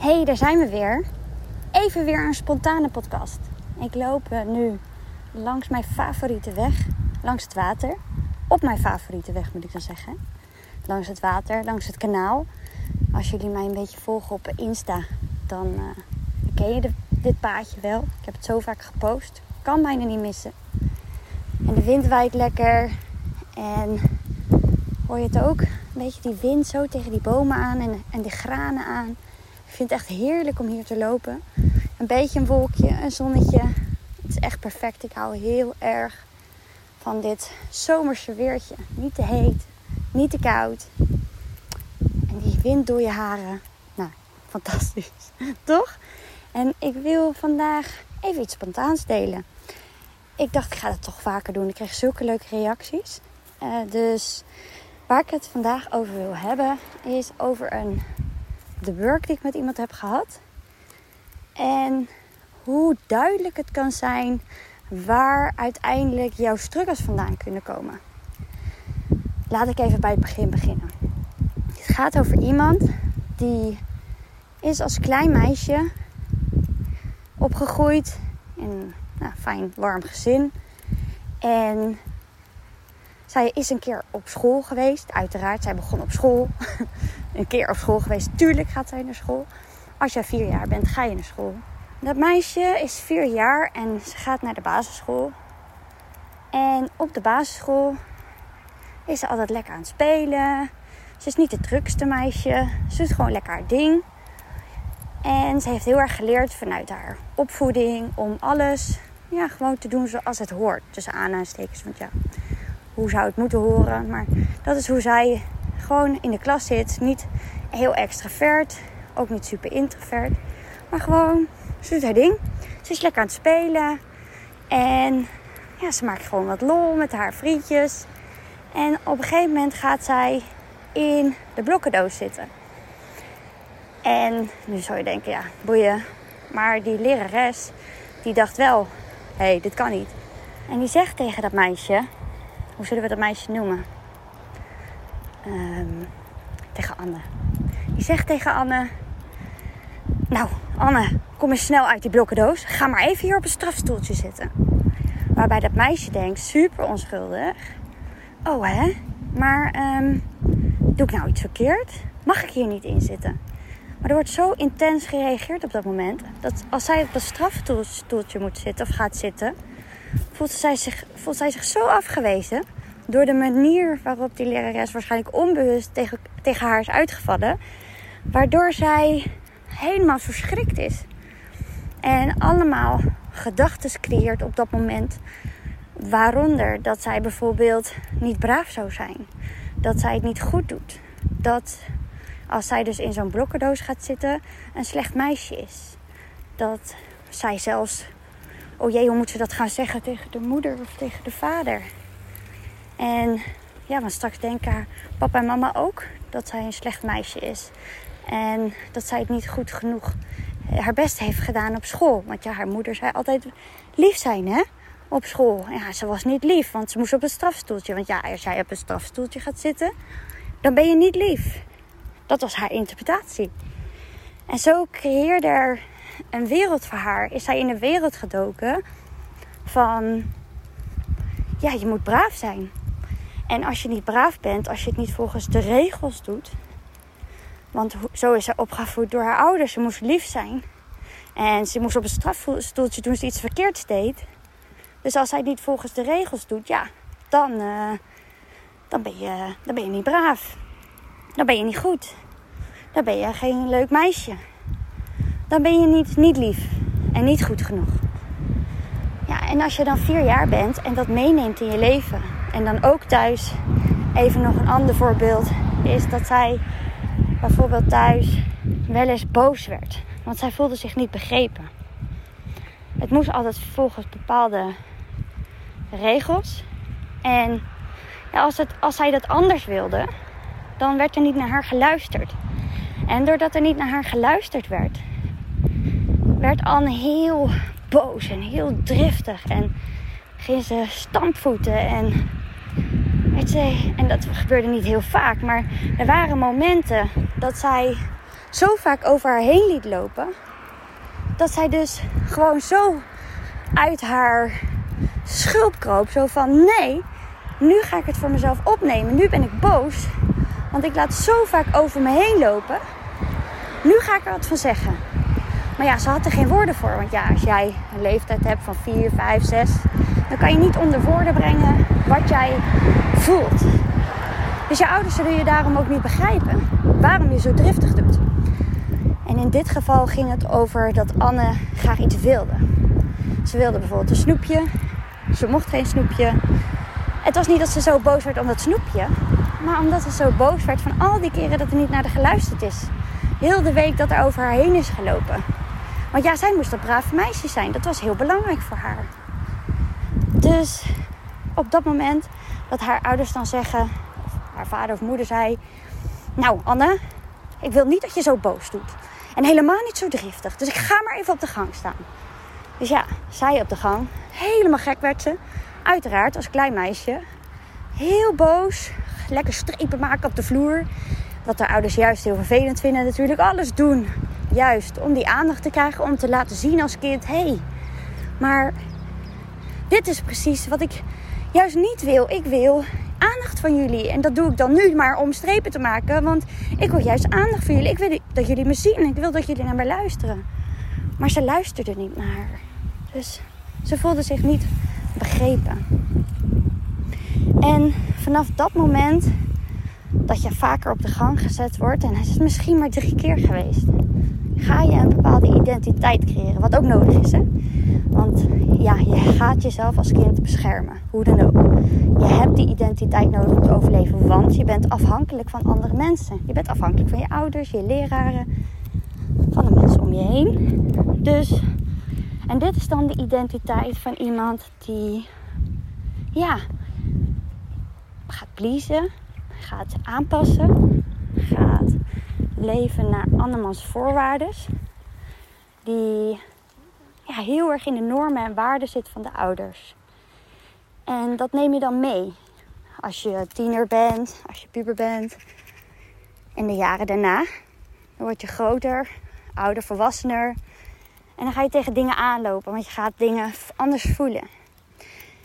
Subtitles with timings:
[0.00, 1.04] Hey, daar zijn we weer.
[1.70, 3.38] Even weer een spontane podcast.
[3.80, 4.78] Ik loop eh, nu
[5.32, 6.86] langs mijn favoriete weg,
[7.22, 7.96] langs het water.
[8.48, 10.16] Op mijn favoriete weg moet ik dan zeggen.
[10.86, 12.46] Langs het water, langs het kanaal.
[13.12, 15.00] Als jullie mij een beetje volgen op Insta,
[15.46, 15.82] dan uh,
[16.54, 18.00] ken je de, dit paadje wel.
[18.00, 19.42] Ik heb het zo vaak gepost.
[19.62, 20.52] Kan bijna niet missen.
[21.66, 22.90] En de wind waait lekker.
[23.54, 24.00] En
[25.06, 25.60] hoor je het ook?
[25.60, 29.16] Een beetje die wind zo tegen die bomen aan en, en de granen aan.
[29.70, 31.42] Ik vind het echt heerlijk om hier te lopen.
[31.98, 33.62] Een beetje een wolkje, een zonnetje.
[34.22, 35.04] Het is echt perfect.
[35.04, 36.24] Ik hou heel erg
[36.98, 38.74] van dit zomerse weertje.
[38.88, 39.66] Niet te heet,
[40.12, 40.86] niet te koud.
[42.28, 43.60] En die wind door je haren.
[43.94, 44.10] Nou,
[44.48, 45.10] fantastisch.
[45.64, 45.98] Toch?
[46.52, 49.44] En ik wil vandaag even iets spontaans delen.
[50.36, 51.68] Ik dacht, ik ga het toch vaker doen.
[51.68, 53.20] Ik kreeg zulke leuke reacties.
[53.62, 54.42] Uh, dus
[55.06, 58.02] waar ik het vandaag over wil hebben, is over een,
[58.82, 60.40] de work die ik met iemand heb gehad.
[61.52, 62.08] En
[62.64, 64.40] hoe duidelijk het kan zijn
[64.88, 68.00] waar uiteindelijk jouw struggles vandaan kunnen komen.
[69.48, 70.90] Laat ik even bij het begin beginnen.
[71.66, 72.90] Het gaat over iemand
[73.36, 73.78] die
[74.60, 75.90] is als klein meisje
[77.38, 78.18] opgegroeid
[78.54, 80.52] in een nou, fijn warm gezin.
[81.38, 81.98] En
[83.30, 85.62] zij is een keer op school geweest, uiteraard.
[85.62, 86.48] Zij begon op school.
[87.34, 88.28] een keer op school geweest.
[88.36, 89.46] Tuurlijk gaat zij naar school.
[89.98, 91.54] Als jij vier jaar bent, ga je naar school.
[92.00, 95.32] Dat meisje is vier jaar en ze gaat naar de basisschool.
[96.50, 97.94] En op de basisschool
[99.06, 100.70] is ze altijd lekker aan het spelen.
[101.18, 102.68] Ze is niet het drukste meisje.
[102.88, 104.02] Ze doet gewoon lekker haar ding.
[105.22, 110.08] En ze heeft heel erg geleerd vanuit haar opvoeding om alles ja, gewoon te doen
[110.08, 110.82] zoals het hoort.
[110.90, 111.82] Tussen aanhalingstekens.
[111.82, 112.08] Want ja,
[112.94, 114.08] hoe zou het moeten horen?
[114.08, 114.24] Maar
[114.62, 115.42] dat is hoe zij
[115.78, 117.00] gewoon in de klas zit.
[117.00, 117.26] Niet
[117.70, 118.80] heel extravert,
[119.14, 120.32] ook niet super introvert.
[120.88, 121.46] Maar gewoon,
[121.80, 122.36] ze doet haar ding.
[122.82, 124.00] Ze is lekker aan het spelen.
[124.68, 125.26] En
[125.80, 128.04] ja, ze maakt gewoon wat lol met haar vriendjes.
[128.74, 130.42] En op een gegeven moment gaat zij
[130.92, 132.48] in de blokkendoos zitten.
[134.02, 136.04] En nu zou je denken, ja, boeien.
[136.52, 137.70] Maar die lerares,
[138.22, 138.86] die dacht wel,
[139.36, 140.08] hé, hey, dit kan niet.
[140.70, 142.04] En die zegt tegen dat meisje,
[142.80, 143.84] hoe zullen we dat meisje noemen?
[145.46, 146.06] Um,
[146.72, 147.16] tegen Anne.
[147.86, 148.88] Die zegt tegen Anne,
[150.28, 152.64] nou Anne, kom eens snel uit die blokkendoos.
[152.64, 154.50] Ga maar even hier op een strafstoeltje zitten.
[155.34, 157.56] Waarbij dat meisje denkt, super onschuldig.
[158.44, 158.96] Oh hè,
[159.32, 160.22] maar um,
[160.78, 161.92] doe ik nou iets verkeerd?
[162.24, 163.40] Mag ik hier niet in zitten?
[163.98, 166.22] Maar er wordt zo intens gereageerd op dat moment.
[166.40, 169.54] Dat als zij op dat strafstoeltje moet zitten of gaat zitten,
[170.32, 172.62] voelt zij zich, voelt zij zich zo afgewezen.
[173.06, 177.58] Door de manier waarop die lerares waarschijnlijk onbewust tegen, tegen haar is uitgevallen.
[178.22, 179.26] Waardoor zij
[179.66, 181.04] helemaal verschrikt is.
[182.00, 183.00] En allemaal
[183.30, 185.18] gedachten creëert op dat moment.
[185.92, 189.26] Waaronder dat zij bijvoorbeeld niet braaf zou zijn.
[189.74, 191.00] Dat zij het niet goed doet.
[191.22, 191.78] Dat
[192.50, 194.42] als zij dus in zo'n blokkendoos gaat zitten,
[194.74, 195.96] een slecht meisje is.
[196.56, 196.94] Dat
[197.28, 198.06] zij zelfs,
[198.80, 201.82] oh jee, hoe moet ze dat gaan zeggen tegen de moeder of tegen de vader?
[202.96, 203.42] En
[203.86, 204.86] ja, want straks denken
[205.18, 207.70] papa en mama ook dat zij een slecht meisje is.
[208.26, 210.14] En dat zij het niet goed genoeg
[210.74, 212.22] haar best heeft gedaan op school.
[212.26, 213.46] Want ja, haar moeder zei altijd
[213.94, 214.62] lief zijn, hè?
[215.08, 215.66] Op school.
[215.70, 217.94] Ja, ze was niet lief, want ze moest op een strafstoeltje.
[217.94, 219.92] Want ja, als jij op een strafstoeltje gaat zitten,
[220.60, 221.62] dan ben je niet lief.
[222.26, 223.50] Dat was haar interpretatie.
[224.46, 225.80] En zo creëerde er
[226.30, 227.32] een wereld voor haar.
[227.32, 228.82] Is zij in een wereld gedoken
[229.64, 230.24] van...
[231.58, 232.70] Ja, je moet braaf zijn.
[233.46, 236.50] En als je niet braaf bent, als je het niet volgens de regels doet...
[237.70, 239.72] Want zo is ze opgevoed door haar ouders.
[239.72, 240.62] Ze moest lief zijn.
[241.34, 244.24] En ze moest op een strafstoeltje doen ze iets verkeerds deed.
[245.02, 246.86] Dus als zij het niet volgens de regels doet, ja,
[247.28, 247.90] dan, uh,
[248.88, 250.56] dan, ben, je, dan ben je niet braaf.
[251.34, 252.14] Dan ben je niet goed.
[252.92, 254.36] Dan ben je geen leuk meisje.
[255.50, 256.66] Dan ben je niet, niet lief
[257.12, 257.88] en niet goed genoeg.
[259.26, 262.20] Ja, en als je dan vier jaar bent en dat meeneemt in je leven.
[262.52, 263.52] En dan ook thuis,
[264.14, 265.50] even nog een ander voorbeeld,
[265.82, 266.58] is dat zij
[267.40, 268.42] bijvoorbeeld thuis
[268.86, 270.02] wel eens boos werd.
[270.24, 271.68] Want zij voelde zich niet begrepen.
[272.98, 274.74] Het moest altijd volgens bepaalde
[275.90, 276.64] regels.
[277.22, 277.62] En
[278.32, 280.06] ja, als, het, als zij dat anders wilde,
[280.76, 282.32] dan werd er niet naar haar geluisterd.
[283.06, 284.98] En doordat er niet naar haar geluisterd werd,
[286.40, 287.50] werd Anne heel
[287.88, 289.44] boos en heel driftig.
[289.48, 289.74] En
[290.36, 292.28] ging ze stampvoeten en
[293.96, 295.64] en dat gebeurde niet heel vaak, maar
[295.98, 297.96] er waren momenten dat zij
[298.50, 300.28] zo vaak over haar heen liet lopen.
[301.36, 303.00] Dat zij dus gewoon zo
[303.74, 304.60] uit haar
[305.24, 306.08] schulp kroop.
[306.08, 307.02] Zo van nee,
[307.58, 309.14] nu ga ik het voor mezelf opnemen.
[309.14, 310.06] Nu ben ik boos.
[310.72, 312.78] Want ik laat zo vaak over me heen lopen.
[313.82, 314.96] Nu ga ik er wat van zeggen.
[315.80, 316.96] Maar ja, ze had er geen woorden voor.
[316.96, 319.70] Want ja, als jij een leeftijd hebt van 4, 5, 6,
[320.28, 322.50] dan kan je niet onder woorden brengen wat jij
[323.14, 323.62] voelt.
[324.68, 326.68] Dus je ouders zullen je daarom ook niet begrijpen
[327.00, 328.18] waarom je zo driftig doet.
[329.26, 332.52] En in dit geval ging het over dat Anne graag iets wilde.
[333.46, 334.62] Ze wilde bijvoorbeeld een snoepje.
[335.34, 336.32] Ze mocht geen snoepje.
[337.22, 339.06] Het was niet dat ze zo boos werd om dat snoepje,
[339.64, 342.12] maar omdat ze zo boos werd van al die keren dat er niet naar haar
[342.12, 342.82] geluisterd is.
[343.38, 345.49] Heel de week dat er over haar heen is gelopen.
[346.12, 347.72] Want ja, zij moest een braaf meisje zijn.
[347.72, 349.04] Dat was heel belangrijk voor haar.
[350.24, 350.84] Dus
[351.54, 352.28] op dat moment
[352.68, 353.90] dat haar ouders dan zeggen,
[354.24, 355.58] of haar vader of moeder zei:
[356.34, 356.98] Nou, Anne,
[357.60, 358.94] ik wil niet dat je zo boos doet.
[359.34, 360.56] En helemaal niet zo driftig.
[360.56, 361.96] Dus ik ga maar even op de gang staan.
[362.78, 364.06] Dus ja, zij op de gang.
[364.30, 365.36] Helemaal gek werd ze.
[365.82, 367.20] Uiteraard, als klein meisje.
[367.96, 368.90] Heel boos.
[369.28, 370.82] Lekker strepen maken op de vloer.
[371.44, 373.40] Wat haar ouders juist heel vervelend vinden natuurlijk.
[373.40, 374.06] Alles doen.
[374.54, 376.04] Juist om die aandacht te krijgen.
[376.04, 377.26] Om te laten zien als kind.
[377.26, 377.58] Hé, hey,
[378.38, 378.72] maar
[379.88, 381.02] dit is precies wat ik
[381.52, 382.30] juist niet wil.
[382.30, 382.84] Ik wil
[383.18, 384.10] aandacht van jullie.
[384.10, 386.22] En dat doe ik dan nu maar om strepen te maken.
[386.22, 386.44] Want
[386.78, 387.90] ik wil juist aandacht van jullie.
[387.90, 389.06] Ik wil dat jullie me zien.
[389.06, 390.44] Ik wil dat jullie naar mij luisteren.
[391.18, 392.48] Maar ze luisterde niet naar.
[393.12, 393.40] Dus
[393.84, 394.66] ze voelde zich niet
[395.18, 395.86] begrepen.
[397.60, 399.30] En vanaf dat moment
[400.10, 403.38] dat je vaker op de gang gezet wordt, en het is misschien maar drie keer
[403.38, 403.84] geweest,
[404.60, 406.60] ga je een bepaalde identiteit creëren.
[406.60, 407.42] Wat ook nodig is, hè?
[408.08, 408.46] Want
[408.78, 410.96] ja, je gaat jezelf als kind beschermen.
[411.10, 411.62] Hoe dan ook.
[412.18, 414.26] Je hebt die identiteit nodig om te overleven.
[414.26, 416.40] Want je bent afhankelijk van andere mensen.
[416.46, 418.46] Je bent afhankelijk van je ouders, je leraren,
[419.50, 420.80] van de mensen om je heen.
[421.18, 421.62] Dus,
[422.46, 425.26] en dit is dan de identiteit van iemand die,
[426.30, 426.56] ja,
[428.26, 429.08] gaat pleasen,
[429.48, 431.04] gaat aanpassen,
[431.36, 431.92] gaat
[432.60, 434.50] leven naar andermans voorwaarden.
[435.82, 436.40] Die
[437.22, 439.94] ja, heel erg in de normen en waarden zit van de ouders.
[441.04, 442.32] En dat neem je dan mee.
[443.00, 445.36] Als je tiener bent, als je puber bent.
[446.54, 447.36] En de jaren daarna.
[448.16, 449.08] Dan word je groter,
[449.54, 450.54] ouder, volwassener.
[451.36, 454.48] En dan ga je tegen dingen aanlopen, want je gaat dingen anders voelen.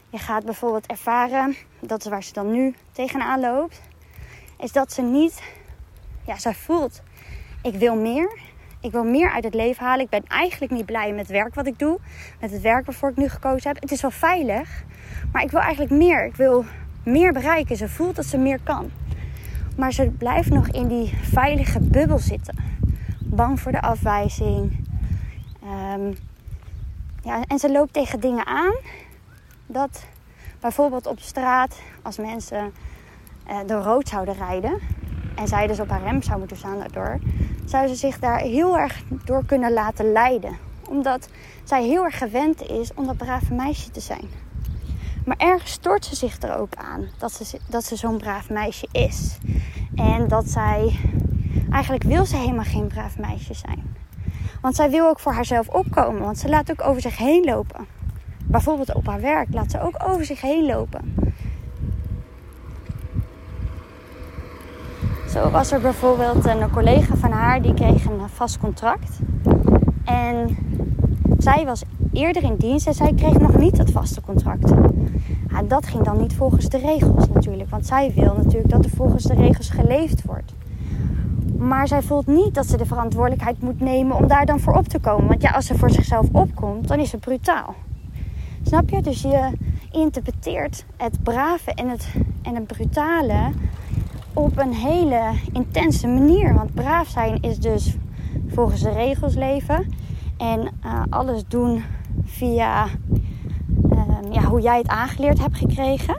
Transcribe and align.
Je 0.09 0.17
gaat 0.17 0.45
bijvoorbeeld 0.45 0.85
ervaren, 0.85 1.56
dat 1.79 2.03
waar 2.03 2.23
ze 2.23 2.33
dan 2.33 2.51
nu 2.51 2.75
tegenaan 2.91 3.39
loopt, 3.39 3.81
is 4.57 4.71
dat 4.71 4.94
ze 4.94 5.01
niet, 5.01 5.41
ja, 6.25 6.38
zij 6.38 6.54
voelt, 6.54 7.01
ik 7.62 7.75
wil 7.75 7.95
meer. 7.95 8.39
Ik 8.80 8.92
wil 8.92 9.04
meer 9.04 9.31
uit 9.31 9.44
het 9.44 9.54
leven 9.54 9.86
halen. 9.86 10.04
Ik 10.04 10.10
ben 10.10 10.24
eigenlijk 10.27 10.72
niet 10.72 10.86
blij 10.86 11.12
met 11.12 11.19
het 11.19 11.27
werk 11.27 11.56
wat 11.56 11.68
ik 11.68 11.80
doe. 11.80 12.00
Met 12.39 12.51
het 12.51 12.62
werk 12.62 12.86
waarvoor 12.86 13.10
ik 13.10 13.18
nu 13.18 13.30
gekozen 13.30 13.69
heb. 13.69 13.81
Het 13.81 13.92
is 13.92 14.01
wel 14.01 14.12
veilig. 14.12 14.83
Maar 15.31 15.44
ik 15.44 15.51
wil 15.51 15.60
eigenlijk 15.60 15.92
meer. 15.92 16.25
Ik 16.25 16.36
wil 16.36 16.66
meer 17.04 17.33
bereiken. 17.33 17.75
Ze 17.75 17.89
voelt 17.89 18.16
dat 18.16 18.25
ze 18.25 18.38
meer 18.38 18.60
kan. 18.63 18.92
Maar 19.77 19.92
ze 19.92 20.10
blijft 20.18 20.50
nog 20.50 20.68
in 20.68 20.88
die 20.88 21.13
veilige 21.22 21.80
bubbel 21.80 22.18
zitten. 22.18 22.56
Bang 23.19 23.60
voor 23.60 23.72
de 23.72 23.81
afwijzing. 23.81 24.88
Um, 25.63 26.16
ja, 27.22 27.44
en 27.48 27.60
ze 27.60 27.72
loopt 27.72 27.94
tegen 27.94 28.19
dingen 28.19 28.45
aan. 28.45 28.75
Dat 29.68 30.06
bijvoorbeeld 30.60 31.06
op 31.06 31.19
straat, 31.19 31.80
als 32.01 32.18
mensen 32.18 32.74
uh, 33.50 33.57
door 33.66 33.81
rood 33.81 34.07
zouden 34.07 34.33
rijden. 34.33 34.80
En 35.36 35.48
zij 35.48 35.68
dus 35.68 35.80
op 35.80 35.90
haar 35.90 36.04
rem 36.04 36.22
zou 36.22 36.40
moeten 36.40 36.58
staan 36.58 36.78
daardoor 36.80 37.20
zou 37.66 37.88
ze 37.88 37.96
zich 37.96 38.20
daar 38.20 38.40
heel 38.40 38.78
erg 38.78 39.04
door 39.26 39.46
kunnen 39.46 39.74
laten 39.74 40.12
leiden. 40.12 40.58
Omdat 40.90 41.30
zij 41.64 41.84
heel 41.84 42.04
erg 42.04 42.18
gewend 42.18 42.62
is 42.62 42.94
om 42.94 43.06
dat 43.06 43.18
brave 43.18 43.54
meisje 43.54 43.92
te 43.92 44.00
zijn. 44.00 44.30
Maar 45.26 45.38
ergens 45.38 45.72
stoort 45.72 46.06
ze 46.06 46.16
zich 46.16 46.42
er 46.42 46.58
ook 46.58 46.76
aan 46.76 47.08
dat 47.18 47.32
ze, 47.32 47.60
dat 47.70 47.84
ze 47.84 47.96
zo'n 47.96 48.18
braaf 48.18 48.50
meisje 48.50 48.88
is. 48.92 49.38
En 49.96 50.28
dat 50.28 50.50
zij. 50.50 51.00
Eigenlijk 51.72 52.04
wil 52.04 52.26
ze 52.26 52.36
helemaal 52.36 52.64
geen 52.64 52.88
braaf 52.88 53.18
meisje 53.18 53.54
zijn. 53.54 53.96
Want 54.62 54.76
zij 54.76 54.90
wil 54.90 55.08
ook 55.08 55.20
voor 55.20 55.34
haarzelf 55.34 55.68
opkomen. 55.68 56.22
Want 56.22 56.38
ze 56.38 56.50
laat 56.50 56.72
ook 56.72 56.88
over 56.88 57.01
zich 57.01 57.18
heen 57.18 57.44
lopen. 57.44 57.86
Bijvoorbeeld 58.46 58.94
op 58.94 59.08
haar 59.08 59.22
werk 59.22 59.48
laat 59.51 59.72
ze 59.72 59.82
ook 59.82 59.96
over 60.08 60.25
zich 60.25 60.42
heen 60.42 60.65
lopen. 60.65 61.25
Zo 65.36 65.50
was 65.50 65.72
er 65.72 65.82
bijvoorbeeld 65.82 66.46
een 66.46 66.70
collega 66.72 67.15
van 67.15 67.32
haar 67.32 67.62
die 67.62 67.74
kreeg 67.74 68.06
een 68.06 68.30
vast 68.34 68.58
contract. 68.58 69.20
En 70.06 70.58
zij 71.38 71.65
was 71.65 71.84
eerder 72.13 72.44
in 72.44 72.56
dienst 72.56 72.88
en 72.88 72.94
zij 72.94 73.13
kreeg 73.13 73.38
nog 73.38 73.58
niet 73.58 73.77
het 73.77 73.92
vaste 73.92 74.22
contract. 74.22 74.74
Ja, 75.50 75.62
dat 75.63 75.88
ging 75.88 76.04
dan 76.04 76.22
niet 76.22 76.34
volgens 76.34 76.70
de 76.70 76.77
regels 76.77 77.30
natuurlijk. 77.30 77.70
Want 77.70 77.86
zij 77.86 78.12
wil 78.15 78.34
natuurlijk 78.36 78.70
dat 78.70 78.86
er 78.86 78.92
volgens 78.96 79.24
de 79.24 79.34
regels 79.34 79.70
geleefd 79.70 80.25
wordt. 80.25 80.54
Maar 81.58 81.88
zij 81.88 82.01
voelt 82.01 82.27
niet 82.27 82.54
dat 82.54 82.65
ze 82.65 82.77
de 82.77 82.86
verantwoordelijkheid 82.86 83.62
moet 83.62 83.80
nemen 83.80 84.18
om 84.18 84.27
daar 84.27 84.46
dan 84.46 84.60
voor 84.60 84.74
op 84.74 84.88
te 84.88 85.00
komen. 85.00 85.27
Want 85.27 85.42
ja, 85.42 85.51
als 85.51 85.65
ze 85.65 85.77
voor 85.77 85.89
zichzelf 85.89 86.27
opkomt, 86.32 86.88
dan 86.88 87.00
is 87.00 87.12
het 87.12 87.22
brutaal. 87.22 87.75
Snap 88.63 88.89
je? 88.89 89.01
Dus 89.01 89.22
je 89.22 89.50
interpreteert 89.92 90.86
het 90.98 91.24
brave 91.24 91.74
en 91.74 91.89
het, 91.89 92.13
en 92.42 92.56
het 92.56 92.68
brutale 92.68 93.51
op 94.36 94.58
een 94.58 94.74
hele 94.74 95.32
intense 95.54 96.08
manier. 96.08 96.54
Want 96.54 96.74
braaf 96.74 97.08
zijn 97.08 97.42
is 97.42 97.60
dus 97.60 97.96
volgens 98.48 98.82
de 98.82 98.92
regels 98.92 99.36
leven. 99.36 99.94
En 100.38 100.60
uh, 100.86 101.01
alles 101.10 101.44
doen 101.48 101.84
via 102.24 102.86
uh, 103.92 104.01
ja, 104.32 104.42
hoe 104.42 104.62
jij 104.62 104.77
het 104.77 104.88
aangeleerd 104.88 105.39
hebt 105.39 105.58
gekregen. 105.58 106.18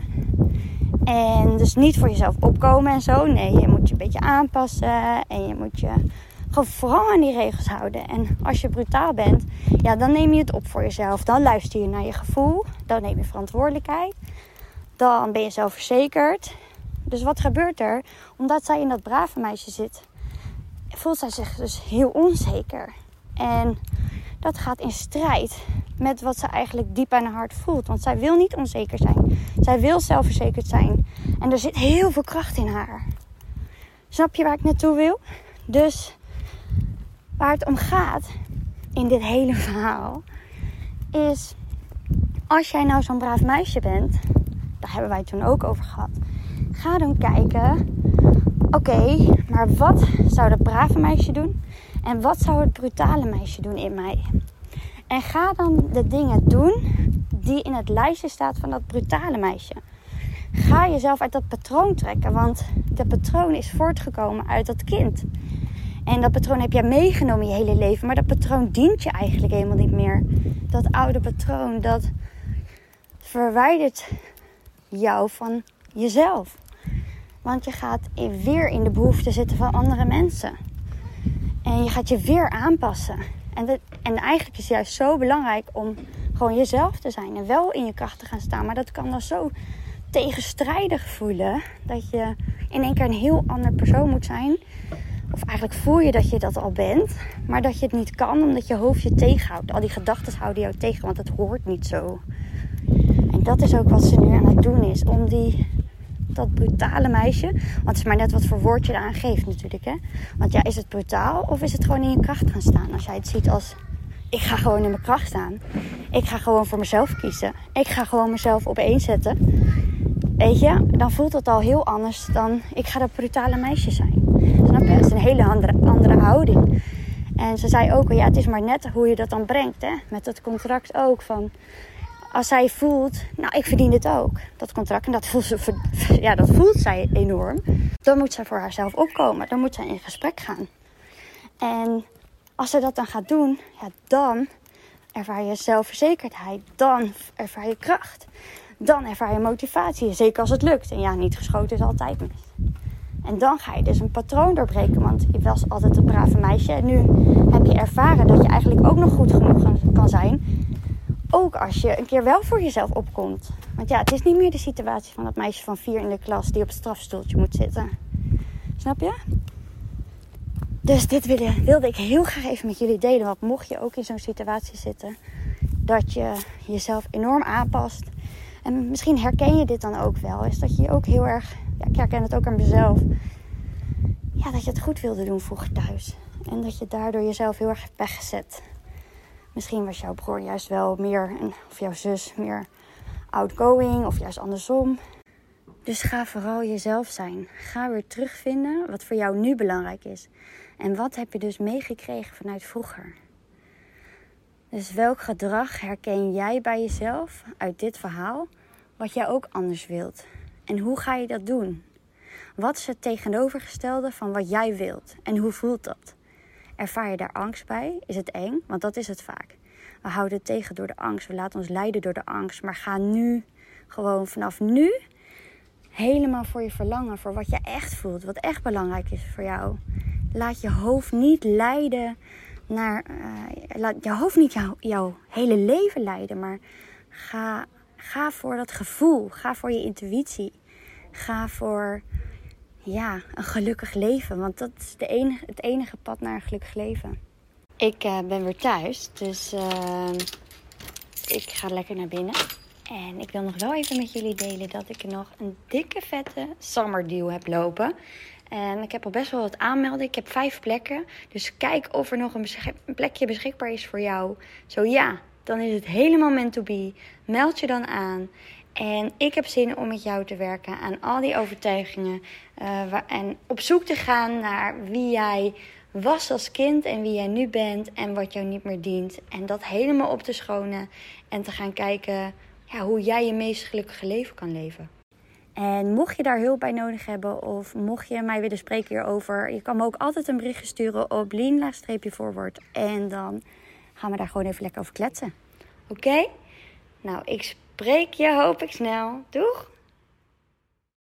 En 1.04 1.56
dus 1.56 1.74
niet 1.74 1.98
voor 1.98 2.08
jezelf 2.08 2.34
opkomen 2.40 2.92
en 2.92 3.00
zo. 3.00 3.26
Nee, 3.26 3.60
je 3.60 3.68
moet 3.68 3.88
je 3.88 3.92
een 3.92 3.98
beetje 3.98 4.20
aanpassen. 4.20 5.24
En 5.28 5.48
je 5.48 5.54
moet 5.54 5.80
je 5.80 5.90
gewoon 6.48 6.66
vooral 6.66 7.12
aan 7.12 7.20
die 7.20 7.36
regels 7.36 7.66
houden. 7.66 8.06
En 8.06 8.38
als 8.42 8.60
je 8.60 8.68
brutaal 8.68 9.14
bent, 9.14 9.44
ja, 9.82 9.96
dan 9.96 10.12
neem 10.12 10.32
je 10.32 10.40
het 10.40 10.52
op 10.52 10.68
voor 10.68 10.82
jezelf. 10.82 11.24
Dan 11.24 11.42
luister 11.42 11.80
je 11.80 11.88
naar 11.88 12.04
je 12.04 12.12
gevoel. 12.12 12.64
Dan 12.86 13.02
neem 13.02 13.16
je 13.16 13.24
verantwoordelijkheid. 13.24 14.14
Dan 14.96 15.32
ben 15.32 15.42
je 15.42 15.50
zelfverzekerd. 15.50 16.54
Dus 17.08 17.22
wat 17.22 17.40
gebeurt 17.40 17.80
er? 17.80 18.04
Omdat 18.36 18.64
zij 18.64 18.80
in 18.80 18.88
dat 18.88 19.02
brave 19.02 19.40
meisje 19.40 19.70
zit, 19.70 20.02
voelt 20.88 21.18
zij 21.18 21.30
zich 21.30 21.54
dus 21.54 21.84
heel 21.84 22.08
onzeker. 22.08 22.92
En 23.34 23.78
dat 24.40 24.58
gaat 24.58 24.80
in 24.80 24.90
strijd 24.90 25.64
met 25.98 26.20
wat 26.20 26.36
ze 26.36 26.46
eigenlijk 26.46 26.94
diep 26.94 27.12
aan 27.12 27.24
haar 27.24 27.32
hart 27.32 27.54
voelt. 27.54 27.86
Want 27.86 28.02
zij 28.02 28.18
wil 28.18 28.36
niet 28.36 28.56
onzeker 28.56 28.98
zijn. 28.98 29.38
Zij 29.60 29.80
wil 29.80 30.00
zelfverzekerd 30.00 30.66
zijn. 30.66 31.06
En 31.40 31.52
er 31.52 31.58
zit 31.58 31.76
heel 31.76 32.10
veel 32.10 32.22
kracht 32.22 32.56
in 32.56 32.68
haar. 32.68 33.06
Snap 34.08 34.34
je 34.34 34.44
waar 34.44 34.54
ik 34.54 34.64
naartoe 34.64 34.96
wil? 34.96 35.20
Dus 35.66 36.16
waar 37.36 37.52
het 37.52 37.66
om 37.66 37.76
gaat 37.76 38.28
in 38.92 39.08
dit 39.08 39.22
hele 39.22 39.54
verhaal 39.66 40.22
is 41.10 41.54
als 42.46 42.70
jij 42.70 42.84
nou 42.84 43.02
zo'n 43.02 43.18
braaf 43.18 43.42
meisje 43.42 43.80
bent, 43.80 44.20
daar 44.78 44.92
hebben 44.92 45.08
wij 45.08 45.18
het 45.18 45.26
toen 45.26 45.42
ook 45.42 45.64
over 45.64 45.84
gehad. 45.84 46.10
Ga 46.72 46.98
dan 46.98 47.18
kijken, 47.18 47.88
oké, 48.70 49.16
maar 49.48 49.74
wat 49.74 50.08
zou 50.28 50.48
dat 50.48 50.62
brave 50.62 50.98
meisje 50.98 51.32
doen 51.32 51.62
en 52.04 52.20
wat 52.20 52.38
zou 52.38 52.60
het 52.60 52.72
brutale 52.72 53.30
meisje 53.30 53.62
doen 53.62 53.76
in 53.76 53.94
mij? 53.94 54.22
En 55.06 55.20
ga 55.20 55.52
dan 55.52 55.88
de 55.92 56.06
dingen 56.06 56.44
doen 56.44 56.74
die 57.30 57.62
in 57.62 57.74
het 57.74 57.88
lijstje 57.88 58.28
staat 58.28 58.58
van 58.58 58.70
dat 58.70 58.86
brutale 58.86 59.38
meisje. 59.38 59.74
Ga 60.52 60.88
jezelf 60.88 61.20
uit 61.20 61.32
dat 61.32 61.48
patroon 61.48 61.94
trekken, 61.94 62.32
want 62.32 62.66
dat 62.90 63.08
patroon 63.08 63.54
is 63.54 63.70
voortgekomen 63.70 64.48
uit 64.48 64.66
dat 64.66 64.84
kind. 64.84 65.24
En 66.04 66.20
dat 66.20 66.32
patroon 66.32 66.60
heb 66.60 66.72
jij 66.72 66.82
meegenomen 66.82 67.46
je 67.46 67.54
hele 67.54 67.76
leven, 67.76 68.06
maar 68.06 68.16
dat 68.16 68.26
patroon 68.26 68.68
dient 68.70 69.02
je 69.02 69.10
eigenlijk 69.10 69.52
helemaal 69.52 69.76
niet 69.76 69.92
meer. 69.92 70.22
Dat 70.70 70.90
oude 70.90 71.20
patroon, 71.20 71.80
dat 71.80 72.10
verwijdert 73.18 74.08
jou 74.88 75.30
van 75.30 75.62
jezelf. 75.96 76.58
Want 77.42 77.64
je 77.64 77.70
gaat 77.70 78.08
weer 78.44 78.68
in 78.68 78.84
de 78.84 78.90
behoefte 78.90 79.30
zitten 79.30 79.56
van 79.56 79.72
andere 79.72 80.04
mensen. 80.04 80.52
En 81.62 81.84
je 81.84 81.90
gaat 81.90 82.08
je 82.08 82.18
weer 82.18 82.50
aanpassen. 82.50 83.18
En, 83.54 83.80
en 84.02 84.16
eigenlijk 84.16 84.58
is 84.58 84.64
het 84.64 84.72
juist 84.72 84.92
zo 84.92 85.18
belangrijk 85.18 85.68
om 85.72 85.94
gewoon 86.34 86.56
jezelf 86.56 86.98
te 86.98 87.10
zijn 87.10 87.36
en 87.36 87.46
wel 87.46 87.70
in 87.70 87.84
je 87.84 87.94
kracht 87.94 88.18
te 88.18 88.26
gaan 88.26 88.40
staan. 88.40 88.66
Maar 88.66 88.74
dat 88.74 88.90
kan 88.90 89.10
dan 89.10 89.20
zo 89.20 89.50
tegenstrijdig 90.10 91.06
voelen 91.06 91.62
dat 91.82 92.10
je 92.10 92.34
in 92.70 92.82
één 92.82 92.94
keer 92.94 93.04
een 93.04 93.12
heel 93.12 93.44
ander 93.46 93.72
persoon 93.72 94.10
moet 94.10 94.24
zijn. 94.24 94.56
Of 95.32 95.44
eigenlijk 95.44 95.78
voel 95.78 95.98
je 95.98 96.10
dat 96.10 96.30
je 96.30 96.38
dat 96.38 96.56
al 96.56 96.72
bent, 96.72 97.16
maar 97.46 97.62
dat 97.62 97.78
je 97.78 97.86
het 97.86 97.94
niet 97.94 98.14
kan 98.14 98.42
omdat 98.42 98.66
je 98.66 98.76
hoofd 98.76 99.02
je 99.02 99.14
tegenhoudt. 99.14 99.72
Al 99.72 99.80
die 99.80 99.90
gedachten 99.90 100.38
houden 100.38 100.62
jou 100.62 100.74
tegen, 100.74 101.04
want 101.04 101.16
het 101.16 101.28
hoort 101.28 101.66
niet 101.66 101.86
zo. 101.86 102.20
En 103.32 103.42
dat 103.42 103.62
is 103.62 103.74
ook 103.74 103.88
wat 103.88 104.04
ze 104.04 104.20
nu 104.20 104.36
aan 104.36 104.46
het 104.46 104.62
doen 104.62 104.84
is. 104.84 105.04
Om 105.04 105.28
die, 105.28 105.66
dat 106.36 106.54
brutale 106.54 107.08
meisje. 107.08 107.50
Want 107.52 107.86
het 107.86 107.96
is 107.96 108.04
maar 108.04 108.16
net 108.16 108.32
wat 108.32 108.44
voor 108.44 108.60
woord 108.60 108.86
je 108.86 108.92
eraan 108.92 109.14
geeft 109.14 109.46
natuurlijk. 109.46 109.84
Hè? 109.84 109.94
Want 110.38 110.52
ja, 110.52 110.64
is 110.64 110.76
het 110.76 110.88
brutaal 110.88 111.40
of 111.48 111.62
is 111.62 111.72
het 111.72 111.84
gewoon 111.84 112.02
in 112.02 112.10
je 112.10 112.20
kracht 112.20 112.50
gaan 112.50 112.62
staan? 112.62 112.92
Als 112.92 113.04
jij 113.04 113.14
het 113.14 113.28
ziet 113.28 113.50
als 113.50 113.74
ik 114.30 114.40
ga 114.40 114.56
gewoon 114.56 114.82
in 114.82 114.90
mijn 114.90 115.02
kracht 115.02 115.26
staan. 115.26 115.58
Ik 116.10 116.24
ga 116.24 116.38
gewoon 116.38 116.66
voor 116.66 116.78
mezelf 116.78 117.16
kiezen. 117.16 117.52
Ik 117.72 117.88
ga 117.88 118.04
gewoon 118.04 118.30
mezelf 118.30 118.66
op 118.66 118.78
één 118.78 119.00
zetten. 119.00 119.38
Weet 120.36 120.60
je, 120.60 120.86
dan 120.90 121.10
voelt 121.10 121.32
het 121.32 121.48
al 121.48 121.60
heel 121.60 121.86
anders 121.86 122.26
dan 122.32 122.60
ik 122.74 122.86
ga 122.86 122.98
dat 122.98 123.12
brutale 123.12 123.56
meisje 123.56 123.90
zijn. 123.90 124.22
Snap 124.66 124.80
je? 124.80 124.88
Het 124.88 125.04
is 125.04 125.12
een 125.12 125.18
hele 125.18 125.44
andere, 125.44 125.72
andere 125.84 126.18
houding. 126.18 126.82
En 127.36 127.58
ze 127.58 127.68
zei 127.68 127.92
ook, 127.92 128.12
ja, 128.12 128.24
het 128.24 128.36
is 128.36 128.46
maar 128.46 128.62
net 128.62 128.88
hoe 128.92 129.08
je 129.08 129.14
dat 129.14 129.30
dan 129.30 129.44
brengt. 129.44 129.82
Hè? 129.82 129.92
Met 130.08 130.24
dat 130.24 130.40
contract 130.40 130.96
ook. 130.96 131.22
Van, 131.22 131.50
als 132.36 132.48
zij 132.48 132.68
voelt, 132.68 133.16
nou, 133.36 133.56
ik 133.56 133.66
verdien 133.66 133.90
dit 133.90 134.08
ook. 134.08 134.38
Dat 134.56 134.72
contract. 134.72 135.06
En 135.06 135.12
dat 135.12 135.26
voelt, 135.26 135.44
ze, 135.44 135.74
ja, 136.20 136.34
dat 136.34 136.50
voelt 136.50 136.76
zij 136.76 137.08
enorm. 137.12 137.62
Dan 138.00 138.18
moet 138.18 138.32
zij 138.32 138.44
voor 138.44 138.58
haarzelf 138.58 138.94
opkomen. 138.94 139.48
Dan 139.48 139.60
moet 139.60 139.74
zij 139.74 139.86
in 139.86 139.98
gesprek 139.98 140.40
gaan. 140.40 140.66
En 141.58 142.04
als 142.54 142.70
ze 142.70 142.80
dat 142.80 142.94
dan 142.94 143.06
gaat 143.06 143.28
doen, 143.28 143.58
ja, 143.80 143.88
dan 144.06 144.48
ervaar 145.12 145.42
je 145.42 145.54
zelfverzekerdheid. 145.54 146.60
Dan 146.76 147.12
ervaar 147.34 147.68
je 147.68 147.76
kracht. 147.76 148.26
Dan 148.78 149.04
ervaar 149.04 149.32
je 149.32 149.38
motivatie. 149.38 150.12
Zeker 150.12 150.40
als 150.40 150.50
het 150.50 150.62
lukt. 150.62 150.90
En 150.90 151.00
ja, 151.00 151.14
niet 151.14 151.36
geschoten 151.36 151.76
is 151.76 151.82
altijd 151.82 152.20
mis. 152.20 152.70
En 153.24 153.38
dan 153.38 153.58
ga 153.58 153.74
je 153.74 153.82
dus 153.82 154.00
een 154.00 154.10
patroon 154.10 154.54
doorbreken. 154.54 155.00
Want 155.00 155.26
je 155.32 155.40
was 155.40 155.68
altijd 155.68 155.96
een 155.96 156.04
brave 156.04 156.38
meisje. 156.38 156.72
En 156.72 156.84
nu 156.84 156.96
heb 157.50 157.66
je 157.66 157.74
ervaren 157.74 158.26
dat 158.26 158.42
je 158.42 158.48
eigenlijk 158.48 158.86
ook 158.86 158.96
nog 158.96 159.12
goed 159.12 159.32
genoeg 159.32 159.62
kan 159.92 160.08
zijn. 160.08 160.55
Ook 161.38 161.56
als 161.56 161.80
je 161.80 161.98
een 161.98 162.06
keer 162.06 162.24
wel 162.24 162.42
voor 162.42 162.62
jezelf 162.62 162.90
opkomt. 162.90 163.50
Want 163.74 163.88
ja, 163.88 163.98
het 163.98 164.12
is 164.12 164.22
niet 164.22 164.36
meer 164.36 164.50
de 164.50 164.58
situatie 164.58 165.14
van 165.14 165.24
dat 165.24 165.36
meisje 165.36 165.64
van 165.64 165.76
vier 165.76 166.00
in 166.00 166.08
de 166.08 166.18
klas 166.18 166.46
die 166.46 166.62
op 166.62 166.68
het 166.68 166.76
strafstoeltje 166.76 167.36
moet 167.36 167.54
zitten. 167.54 167.90
Snap 168.76 169.00
je? 169.00 169.14
Dus 170.80 171.06
dit 171.06 171.26
wilde, 171.26 171.62
wilde 171.64 171.86
ik 171.86 171.96
heel 171.96 172.24
graag 172.24 172.44
even 172.44 172.66
met 172.66 172.78
jullie 172.78 172.98
delen. 172.98 173.26
Want 173.26 173.40
mocht 173.40 173.68
je 173.68 173.80
ook 173.80 173.96
in 173.96 174.04
zo'n 174.04 174.18
situatie 174.18 174.76
zitten, 174.76 175.16
dat 175.76 176.12
je 176.12 176.32
jezelf 176.66 177.06
enorm 177.10 177.42
aanpast. 177.42 178.04
En 178.62 178.88
misschien 178.88 179.18
herken 179.18 179.56
je 179.56 179.64
dit 179.64 179.80
dan 179.80 179.98
ook 179.98 180.16
wel. 180.16 180.44
Is 180.44 180.58
dat 180.58 180.76
je 180.76 180.90
ook 180.90 181.06
heel 181.06 181.26
erg, 181.26 181.56
ja, 181.78 181.86
ik 181.86 181.96
herken 181.96 182.22
het 182.22 182.34
ook 182.34 182.46
aan 182.46 182.56
mezelf. 182.56 182.98
Ja, 184.32 184.50
dat 184.50 184.64
je 184.64 184.70
het 184.70 184.80
goed 184.80 185.00
wilde 185.00 185.24
doen 185.24 185.40
vroeger 185.40 185.72
thuis. 185.72 186.16
En 186.50 186.60
dat 186.62 186.78
je 186.78 186.86
daardoor 186.88 187.22
jezelf 187.22 187.58
heel 187.58 187.68
erg 187.68 187.80
hebt 187.80 187.96
weggezet. 187.96 188.62
Misschien 189.56 189.84
was 189.84 190.00
jouw 190.00 190.14
broer 190.14 190.40
juist 190.40 190.68
wel 190.68 190.96
meer, 190.96 191.36
of 191.70 191.78
jouw 191.78 191.92
zus 191.92 192.34
meer 192.34 192.66
outgoing, 193.30 194.06
of 194.06 194.18
juist 194.18 194.38
andersom. 194.38 194.98
Dus 195.82 196.02
ga 196.02 196.26
vooral 196.26 196.64
jezelf 196.64 197.08
zijn. 197.08 197.48
Ga 197.56 197.90
weer 197.90 198.06
terugvinden 198.06 198.90
wat 198.90 199.04
voor 199.04 199.16
jou 199.16 199.38
nu 199.38 199.54
belangrijk 199.54 200.04
is. 200.04 200.28
En 200.78 200.96
wat 200.96 201.14
heb 201.14 201.32
je 201.32 201.38
dus 201.38 201.58
meegekregen 201.58 202.36
vanuit 202.36 202.62
vroeger? 202.62 203.14
Dus 204.70 204.92
welk 204.92 205.20
gedrag 205.20 205.80
herken 205.80 206.32
jij 206.32 206.60
bij 206.60 206.80
jezelf 206.80 207.44
uit 207.56 207.78
dit 207.78 207.98
verhaal, 207.98 208.48
wat 208.96 209.12
jij 209.12 209.28
ook 209.28 209.46
anders 209.50 209.86
wilt? 209.86 210.26
En 210.64 210.78
hoe 210.78 211.00
ga 211.00 211.14
je 211.14 211.26
dat 211.26 211.46
doen? 211.46 211.84
Wat 212.56 212.76
is 212.76 212.86
het 212.86 213.02
tegenovergestelde 213.02 214.10
van 214.10 214.32
wat 214.32 214.50
jij 214.50 214.76
wilt? 214.76 215.14
En 215.22 215.36
hoe 215.36 215.52
voelt 215.52 215.84
dat? 215.84 216.15
Ervaar 216.76 217.10
je 217.10 217.16
daar 217.16 217.32
angst 217.32 217.66
bij? 217.66 217.98
Is 218.06 218.16
het 218.16 218.30
eng? 218.30 218.62
Want 218.66 218.80
dat 218.80 218.96
is 218.96 219.08
het 219.08 219.22
vaak. 219.22 219.56
We 220.02 220.08
houden 220.08 220.36
het 220.36 220.46
tegen 220.46 220.74
door 220.74 220.86
de 220.86 220.96
angst. 220.96 221.26
We 221.26 221.34
laten 221.34 221.60
ons 221.60 221.68
leiden 221.68 222.00
door 222.00 222.12
de 222.12 222.24
angst. 222.24 222.62
Maar 222.62 222.74
ga 222.74 222.98
nu, 222.98 223.44
gewoon 223.86 224.26
vanaf 224.26 224.60
nu, 224.60 225.00
helemaal 225.90 226.44
voor 226.44 226.62
je 226.62 226.70
verlangen. 226.70 227.18
Voor 227.18 227.34
wat 227.34 227.48
je 227.48 227.58
echt 227.62 227.94
voelt. 227.94 228.24
Wat 228.24 228.36
echt 228.36 228.62
belangrijk 228.62 229.10
is 229.10 229.26
voor 229.34 229.44
jou. 229.44 229.76
Laat 230.32 230.60
je 230.60 230.70
hoofd 230.70 231.12
niet 231.12 231.44
leiden 231.44 232.16
naar. 232.66 233.04
Uh, 233.10 233.80
laat 233.80 234.04
je 234.04 234.12
hoofd 234.12 234.36
niet 234.36 234.52
jou, 234.52 234.74
jouw 234.80 235.16
hele 235.28 235.56
leven 235.56 236.02
leiden. 236.02 236.38
Maar 236.38 236.58
ga, 237.08 237.64
ga 237.96 238.30
voor 238.30 238.56
dat 238.56 238.72
gevoel. 238.72 239.28
Ga 239.28 239.54
voor 239.54 239.72
je 239.72 239.82
intuïtie. 239.82 240.52
Ga 241.10 241.48
voor 241.48 242.02
ja, 242.86 243.20
een 243.34 243.44
gelukkig 243.44 243.94
leven. 243.94 244.38
Want 244.38 244.58
dat 244.58 244.70
is 244.78 244.94
de 244.96 245.06
enige, 245.06 245.44
het 245.46 245.62
enige 245.62 245.96
pad 245.96 246.20
naar 246.20 246.34
een 246.34 246.40
gelukkig 246.40 246.74
leven. 246.74 247.18
Ik 247.76 248.04
uh, 248.04 248.20
ben 248.20 248.44
weer 248.44 248.56
thuis, 248.56 249.10
dus 249.12 249.54
uh, 249.54 250.08
ik 251.26 251.50
ga 251.50 251.68
lekker 251.68 251.96
naar 251.96 252.08
binnen. 252.08 252.34
En 252.90 253.20
ik 253.20 253.30
wil 253.30 253.42
nog 253.42 253.58
wel 253.58 253.74
even 253.74 253.96
met 253.96 254.12
jullie 254.12 254.34
delen 254.34 254.68
dat 254.68 254.88
ik 254.88 255.04
nog 255.04 255.30
een 255.38 255.56
dikke 255.68 256.00
vette 256.00 256.48
summer 256.58 257.08
deal 257.08 257.32
heb 257.32 257.46
lopen. 257.46 257.94
En 258.48 258.82
ik 258.82 258.92
heb 258.92 259.04
al 259.04 259.10
best 259.10 259.30
wel 259.30 259.40
wat 259.40 259.58
aanmeldingen. 259.58 260.06
Ik 260.06 260.14
heb 260.14 260.28
vijf 260.28 260.60
plekken. 260.60 261.04
Dus 261.28 261.56
kijk 261.56 261.88
of 261.92 262.10
er 262.10 262.18
nog 262.18 262.34
een, 262.34 262.46
een 262.84 262.94
plekje 262.94 263.26
beschikbaar 263.26 263.70
is 263.70 263.86
voor 263.86 264.00
jou. 264.00 264.36
Zo 264.66 264.84
ja, 264.84 265.20
dan 265.42 265.60
is 265.60 265.74
het 265.74 265.86
helemaal 265.86 266.30
meant 266.30 266.52
to 266.52 266.62
be. 266.62 266.92
Meld 267.24 267.60
je 267.60 267.66
dan 267.66 267.86
aan. 267.86 268.28
En 268.78 269.10
ik 269.16 269.34
heb 269.34 269.46
zin 269.46 269.76
om 269.76 269.88
met 269.88 270.02
jou 270.02 270.24
te 270.24 270.36
werken 270.36 270.78
aan 270.78 271.00
al 271.00 271.20
die 271.20 271.36
overtuigingen. 271.36 272.22
Uh, 272.62 272.92
en 273.06 273.36
op 273.46 273.60
zoek 273.60 273.84
te 273.84 273.94
gaan 273.94 274.40
naar 274.40 274.84
wie 274.84 275.10
jij 275.10 275.54
was 275.90 276.30
als 276.30 276.50
kind 276.50 276.84
en 276.84 277.02
wie 277.02 277.12
jij 277.12 277.26
nu 277.26 277.48
bent 277.48 277.92
en 277.92 278.14
wat 278.14 278.32
jou 278.32 278.46
niet 278.46 278.64
meer 278.64 278.80
dient. 278.80 279.18
En 279.28 279.46
dat 279.46 279.64
helemaal 279.64 280.10
op 280.10 280.22
te 280.22 280.32
schonen 280.32 280.88
en 281.28 281.42
te 281.42 281.50
gaan 281.50 281.72
kijken 281.72 282.34
ja, 282.64 282.80
hoe 282.80 283.00
jij 283.00 283.26
je 283.26 283.32
meest 283.32 283.64
gelukkige 283.64 284.06
leven 284.06 284.34
kan 284.34 284.52
leven. 284.52 284.90
En 285.52 285.92
mocht 285.92 286.16
je 286.16 286.22
daar 286.22 286.40
hulp 286.40 286.60
bij 286.60 286.72
nodig 286.72 287.06
hebben 287.06 287.42
of 287.42 287.74
mocht 287.74 288.08
je 288.08 288.22
mij 288.22 288.40
willen 288.40 288.58
spreken 288.58 288.88
hierover, 288.88 289.52
je 289.52 289.62
kan 289.62 289.76
me 289.76 289.84
ook 289.84 289.96
altijd 289.96 290.28
een 290.28 290.36
berichtje 290.36 290.66
sturen 290.66 291.10
op 291.10 291.32
lean-voorwoord. 291.32 292.60
En 292.72 293.08
dan 293.08 293.42
gaan 293.92 294.10
we 294.10 294.16
daar 294.16 294.28
gewoon 294.28 294.46
even 294.46 294.62
lekker 294.62 294.80
over 294.80 294.92
kletsen. 294.92 295.34
Oké? 295.86 296.26
Nou, 297.00 297.20
ik 297.24 297.56
spreek 297.76 298.14
je, 298.14 298.34
hoop 298.34 298.62
ik 298.62 298.72
snel. 298.72 299.22
Doeg! 299.30 299.75